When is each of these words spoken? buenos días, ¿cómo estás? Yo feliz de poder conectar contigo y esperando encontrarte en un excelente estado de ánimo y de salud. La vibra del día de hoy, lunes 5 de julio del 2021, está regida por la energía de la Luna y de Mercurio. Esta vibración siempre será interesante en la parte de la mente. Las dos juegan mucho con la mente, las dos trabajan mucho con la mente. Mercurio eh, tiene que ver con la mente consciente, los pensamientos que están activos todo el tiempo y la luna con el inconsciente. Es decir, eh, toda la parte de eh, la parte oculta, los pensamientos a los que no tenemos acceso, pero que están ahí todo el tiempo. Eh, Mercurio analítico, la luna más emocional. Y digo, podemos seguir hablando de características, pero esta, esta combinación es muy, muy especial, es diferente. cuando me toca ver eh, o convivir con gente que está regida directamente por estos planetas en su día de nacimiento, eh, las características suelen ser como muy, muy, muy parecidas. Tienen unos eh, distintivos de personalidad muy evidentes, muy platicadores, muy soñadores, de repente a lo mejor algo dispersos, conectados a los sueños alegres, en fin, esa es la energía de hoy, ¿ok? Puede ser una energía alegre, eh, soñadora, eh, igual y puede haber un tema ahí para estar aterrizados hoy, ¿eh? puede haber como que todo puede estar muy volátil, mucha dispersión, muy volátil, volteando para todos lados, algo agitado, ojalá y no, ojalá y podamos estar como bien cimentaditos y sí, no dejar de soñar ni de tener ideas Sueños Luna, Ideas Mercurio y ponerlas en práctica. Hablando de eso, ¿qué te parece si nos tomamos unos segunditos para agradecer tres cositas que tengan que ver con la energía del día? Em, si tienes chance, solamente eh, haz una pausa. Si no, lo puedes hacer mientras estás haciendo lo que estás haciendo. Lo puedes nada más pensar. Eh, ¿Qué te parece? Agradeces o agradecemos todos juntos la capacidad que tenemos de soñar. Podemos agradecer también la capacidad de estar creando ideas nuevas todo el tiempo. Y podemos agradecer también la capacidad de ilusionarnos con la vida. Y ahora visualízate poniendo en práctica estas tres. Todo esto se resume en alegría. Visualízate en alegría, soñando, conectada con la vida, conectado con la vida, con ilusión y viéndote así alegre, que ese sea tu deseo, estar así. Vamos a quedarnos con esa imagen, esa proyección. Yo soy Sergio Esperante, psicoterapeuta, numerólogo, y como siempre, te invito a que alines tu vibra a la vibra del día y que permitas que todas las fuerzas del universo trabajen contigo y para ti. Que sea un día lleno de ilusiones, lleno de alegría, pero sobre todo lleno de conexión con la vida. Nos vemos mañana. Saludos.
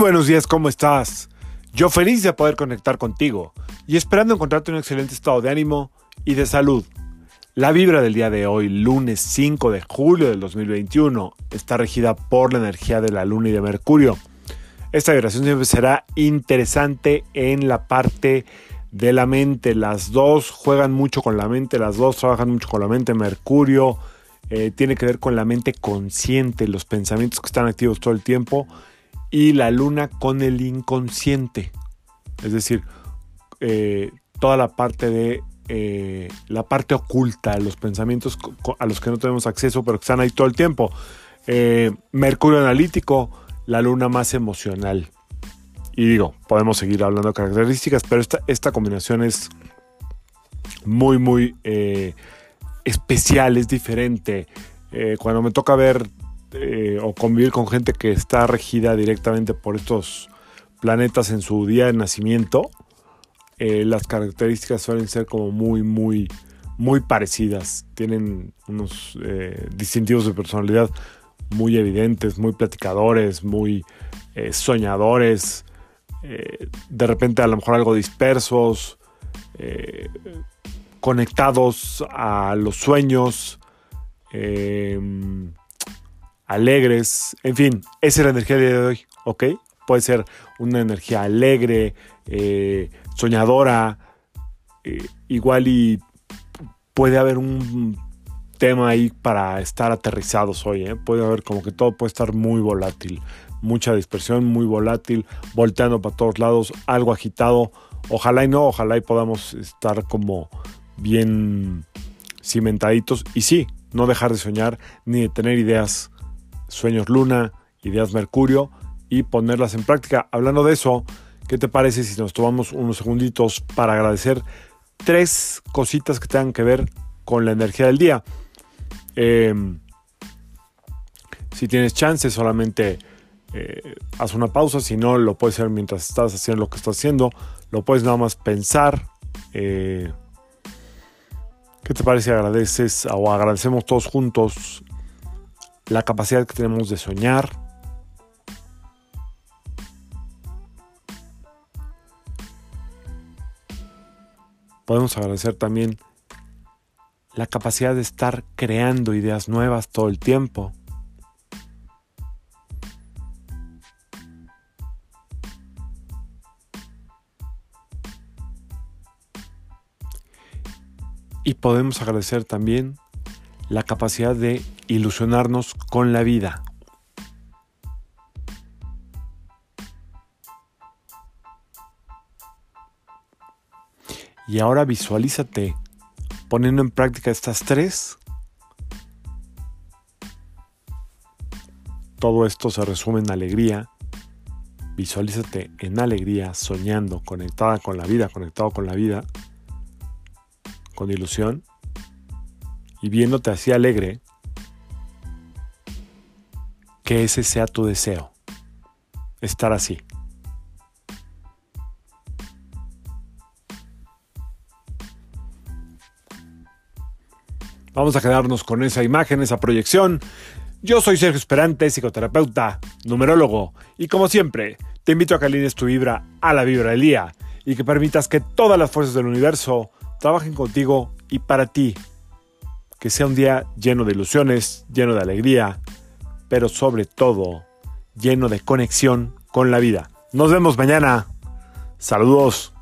buenos 0.00 0.26
días, 0.26 0.46
¿cómo 0.46 0.70
estás? 0.70 1.28
Yo 1.74 1.90
feliz 1.90 2.22
de 2.22 2.32
poder 2.32 2.56
conectar 2.56 2.96
contigo 2.96 3.52
y 3.86 3.98
esperando 3.98 4.32
encontrarte 4.32 4.70
en 4.70 4.76
un 4.76 4.78
excelente 4.78 5.12
estado 5.12 5.42
de 5.42 5.50
ánimo 5.50 5.90
y 6.24 6.34
de 6.34 6.46
salud. 6.46 6.86
La 7.54 7.70
vibra 7.70 8.00
del 8.00 8.14
día 8.14 8.30
de 8.30 8.46
hoy, 8.46 8.70
lunes 8.70 9.20
5 9.20 9.70
de 9.70 9.82
julio 9.86 10.30
del 10.30 10.40
2021, 10.40 11.34
está 11.50 11.76
regida 11.76 12.16
por 12.16 12.54
la 12.54 12.60
energía 12.60 13.02
de 13.02 13.10
la 13.10 13.26
Luna 13.26 13.50
y 13.50 13.52
de 13.52 13.60
Mercurio. 13.60 14.16
Esta 14.90 15.12
vibración 15.12 15.44
siempre 15.44 15.66
será 15.66 16.06
interesante 16.14 17.22
en 17.34 17.68
la 17.68 17.86
parte 17.86 18.46
de 18.92 19.12
la 19.12 19.26
mente. 19.26 19.74
Las 19.74 20.12
dos 20.12 20.50
juegan 20.50 20.92
mucho 20.92 21.20
con 21.20 21.36
la 21.36 21.46
mente, 21.46 21.78
las 21.78 21.98
dos 21.98 22.16
trabajan 22.16 22.48
mucho 22.48 22.68
con 22.68 22.80
la 22.80 22.88
mente. 22.88 23.12
Mercurio 23.12 23.98
eh, 24.48 24.70
tiene 24.74 24.94
que 24.94 25.04
ver 25.04 25.18
con 25.18 25.36
la 25.36 25.44
mente 25.44 25.74
consciente, 25.74 26.66
los 26.68 26.86
pensamientos 26.86 27.40
que 27.40 27.48
están 27.48 27.66
activos 27.66 28.00
todo 28.00 28.14
el 28.14 28.22
tiempo 28.22 28.66
y 29.30 29.52
la 29.52 29.70
luna 29.70 30.08
con 30.08 30.42
el 30.42 30.60
inconsciente. 30.60 31.70
Es 32.42 32.52
decir, 32.52 32.82
eh, 33.60 34.10
toda 34.40 34.56
la 34.56 34.68
parte 34.68 35.10
de 35.10 35.42
eh, 35.68 36.28
la 36.48 36.64
parte 36.64 36.94
oculta, 36.94 37.56
los 37.58 37.76
pensamientos 37.76 38.38
a 38.78 38.86
los 38.86 39.00
que 39.00 39.10
no 39.10 39.18
tenemos 39.18 39.46
acceso, 39.46 39.84
pero 39.84 39.98
que 39.98 40.04
están 40.04 40.20
ahí 40.20 40.30
todo 40.30 40.46
el 40.46 40.54
tiempo. 40.54 40.90
Eh, 41.46 41.92
Mercurio 42.12 42.58
analítico, 42.58 43.30
la 43.66 43.82
luna 43.82 44.08
más 44.08 44.34
emocional. 44.34 45.10
Y 45.94 46.08
digo, 46.08 46.34
podemos 46.48 46.78
seguir 46.78 47.04
hablando 47.04 47.28
de 47.28 47.34
características, 47.34 48.02
pero 48.08 48.20
esta, 48.20 48.40
esta 48.46 48.72
combinación 48.72 49.22
es 49.22 49.50
muy, 50.84 51.18
muy 51.18 51.56
especial, 52.84 53.56
es 53.56 53.68
diferente. 53.68 54.46
cuando 55.18 55.42
me 55.42 55.50
toca 55.50 55.76
ver 55.76 56.08
eh, 56.52 56.98
o 57.00 57.14
convivir 57.14 57.52
con 57.52 57.68
gente 57.68 57.92
que 57.92 58.10
está 58.10 58.46
regida 58.48 58.96
directamente 58.96 59.54
por 59.54 59.76
estos 59.76 60.28
planetas 60.80 61.30
en 61.30 61.42
su 61.42 61.64
día 61.64 61.86
de 61.86 61.92
nacimiento, 61.92 62.70
eh, 63.58 63.84
las 63.84 64.06
características 64.08 64.82
suelen 64.82 65.06
ser 65.06 65.26
como 65.26 65.52
muy, 65.52 65.84
muy, 65.84 66.26
muy 66.76 67.00
parecidas. 67.00 67.86
Tienen 67.94 68.52
unos 68.66 69.16
eh, 69.22 69.68
distintivos 69.76 70.26
de 70.26 70.34
personalidad 70.34 70.90
muy 71.50 71.76
evidentes, 71.76 72.38
muy 72.38 72.52
platicadores, 72.52 73.44
muy 73.44 73.84
soñadores, 74.52 75.64
de 76.22 77.06
repente 77.06 77.42
a 77.42 77.48
lo 77.48 77.56
mejor 77.56 77.74
algo 77.74 77.92
dispersos, 77.92 78.98
conectados 81.00 82.04
a 82.08 82.54
los 82.56 82.76
sueños 82.76 83.58
alegres, 86.50 87.36
en 87.44 87.54
fin, 87.54 87.80
esa 88.00 88.22
es 88.22 88.24
la 88.24 88.30
energía 88.30 88.56
de 88.56 88.76
hoy, 88.76 89.00
¿ok? 89.24 89.44
Puede 89.86 90.02
ser 90.02 90.24
una 90.58 90.80
energía 90.80 91.22
alegre, 91.22 91.94
eh, 92.26 92.90
soñadora, 93.14 93.98
eh, 94.82 95.06
igual 95.28 95.68
y 95.68 96.00
puede 96.92 97.18
haber 97.18 97.38
un 97.38 97.96
tema 98.58 98.88
ahí 98.88 99.12
para 99.22 99.60
estar 99.60 99.92
aterrizados 99.92 100.66
hoy, 100.66 100.86
¿eh? 100.86 100.96
puede 100.96 101.24
haber 101.24 101.44
como 101.44 101.62
que 101.62 101.70
todo 101.70 101.96
puede 101.96 102.08
estar 102.08 102.32
muy 102.32 102.60
volátil, 102.60 103.20
mucha 103.62 103.94
dispersión, 103.94 104.44
muy 104.44 104.66
volátil, 104.66 105.26
volteando 105.54 106.02
para 106.02 106.16
todos 106.16 106.40
lados, 106.40 106.72
algo 106.86 107.12
agitado, 107.12 107.70
ojalá 108.08 108.42
y 108.42 108.48
no, 108.48 108.66
ojalá 108.66 108.96
y 108.96 109.02
podamos 109.02 109.54
estar 109.54 110.02
como 110.02 110.50
bien 110.96 111.84
cimentaditos 112.42 113.24
y 113.34 113.42
sí, 113.42 113.68
no 113.92 114.08
dejar 114.08 114.32
de 114.32 114.38
soñar 114.38 114.80
ni 115.04 115.20
de 115.20 115.28
tener 115.28 115.56
ideas 115.60 116.09
Sueños 116.70 117.08
Luna, 117.08 117.52
Ideas 117.82 118.12
Mercurio 118.12 118.70
y 119.08 119.22
ponerlas 119.24 119.74
en 119.74 119.82
práctica. 119.82 120.28
Hablando 120.30 120.64
de 120.64 120.72
eso, 120.72 121.04
¿qué 121.48 121.58
te 121.58 121.68
parece 121.68 122.04
si 122.04 122.18
nos 122.20 122.32
tomamos 122.32 122.72
unos 122.72 122.98
segunditos 122.98 123.60
para 123.60 123.94
agradecer 123.94 124.42
tres 124.96 125.62
cositas 125.72 126.20
que 126.20 126.28
tengan 126.28 126.52
que 126.52 126.62
ver 126.62 126.88
con 127.24 127.44
la 127.44 127.52
energía 127.52 127.86
del 127.86 127.98
día? 127.98 128.24
Em, 129.16 129.80
si 131.54 131.68
tienes 131.68 131.92
chance, 131.92 132.30
solamente 132.30 132.98
eh, 133.52 133.96
haz 134.18 134.34
una 134.34 134.46
pausa. 134.46 134.80
Si 134.80 134.96
no, 134.96 135.18
lo 135.18 135.36
puedes 135.36 135.56
hacer 135.56 135.70
mientras 135.70 136.08
estás 136.08 136.34
haciendo 136.34 136.60
lo 136.60 136.70
que 136.70 136.76
estás 136.76 136.96
haciendo. 136.96 137.30
Lo 137.70 137.84
puedes 137.84 138.04
nada 138.04 138.16
más 138.16 138.36
pensar. 138.36 139.06
Eh, 139.52 140.12
¿Qué 141.82 141.94
te 141.94 142.04
parece? 142.04 142.30
Agradeces 142.30 143.06
o 143.10 143.32
agradecemos 143.32 143.84
todos 143.84 144.06
juntos 144.06 144.84
la 145.90 146.04
capacidad 146.04 146.46
que 146.46 146.54
tenemos 146.54 146.88
de 146.88 146.96
soñar. 146.96 147.50
Podemos 154.84 155.16
agradecer 155.16 155.54
también 155.54 155.98
la 157.34 157.46
capacidad 157.46 157.94
de 157.94 158.00
estar 158.00 158.44
creando 158.54 159.14
ideas 159.14 159.48
nuevas 159.48 159.88
todo 159.88 160.08
el 160.08 160.20
tiempo. 160.20 160.72
Y 171.42 171.54
podemos 171.54 172.00
agradecer 172.00 172.44
también 172.44 172.96
la 173.68 173.82
capacidad 173.82 174.36
de 174.36 174.62
ilusionarnos 174.94 175.74
con 175.74 176.12
la 176.12 176.22
vida. 176.24 176.64
Y 184.48 184.58
ahora 184.58 184.84
visualízate 184.84 185.76
poniendo 186.48 186.82
en 186.82 186.90
práctica 186.90 187.30
estas 187.30 187.60
tres. 187.60 188.18
Todo 192.18 192.44
esto 192.44 192.68
se 192.70 192.84
resume 192.84 193.20
en 193.20 193.30
alegría. 193.30 193.88
Visualízate 194.96 195.70
en 195.78 196.00
alegría, 196.00 196.52
soñando, 196.52 197.22
conectada 197.24 197.78
con 197.78 197.96
la 197.96 198.06
vida, 198.06 198.28
conectado 198.28 198.72
con 198.72 198.86
la 198.86 198.94
vida, 198.94 199.24
con 200.96 201.12
ilusión 201.12 201.62
y 203.00 203.08
viéndote 203.08 203.50
así 203.50 203.70
alegre, 203.70 204.20
que 207.10 207.24
ese 207.24 207.42
sea 207.42 207.66
tu 207.66 207.86
deseo, 207.86 208.30
estar 209.40 209.72
así. 209.72 209.98
Vamos 217.92 218.14
a 218.14 218.20
quedarnos 218.20 218.62
con 218.62 218.84
esa 218.84 219.02
imagen, 219.02 219.42
esa 219.42 219.58
proyección. 219.58 220.20
Yo 220.82 221.00
soy 221.00 221.16
Sergio 221.16 221.36
Esperante, 221.36 221.90
psicoterapeuta, 221.90 222.78
numerólogo, 223.04 223.74
y 223.98 224.06
como 224.06 224.28
siempre, 224.28 224.76
te 225.02 225.10
invito 225.10 225.34
a 225.34 225.40
que 225.40 225.46
alines 225.46 225.74
tu 225.74 225.86
vibra 225.86 226.28
a 226.40 226.54
la 226.54 226.62
vibra 226.62 226.92
del 226.92 227.00
día 227.00 227.34
y 227.64 227.74
que 227.74 227.84
permitas 227.84 228.28
que 228.28 228.38
todas 228.38 228.78
las 228.78 228.92
fuerzas 228.92 229.16
del 229.16 229.26
universo 229.26 229.90
trabajen 230.20 230.54
contigo 230.54 231.12
y 231.28 231.40
para 231.40 231.66
ti. 231.66 231.92
Que 233.00 233.10
sea 233.10 233.26
un 233.26 233.34
día 233.34 233.66
lleno 233.74 234.04
de 234.04 234.12
ilusiones, 234.12 234.86
lleno 234.92 235.14
de 235.14 235.22
alegría, 235.22 235.80
pero 236.50 236.68
sobre 236.68 237.04
todo 237.06 237.64
lleno 238.16 238.48
de 238.48 238.58
conexión 238.58 239.36
con 239.52 239.70
la 239.70 239.78
vida. 239.78 240.10
Nos 240.32 240.50
vemos 240.50 240.76
mañana. 240.76 241.26
Saludos. 241.98 242.72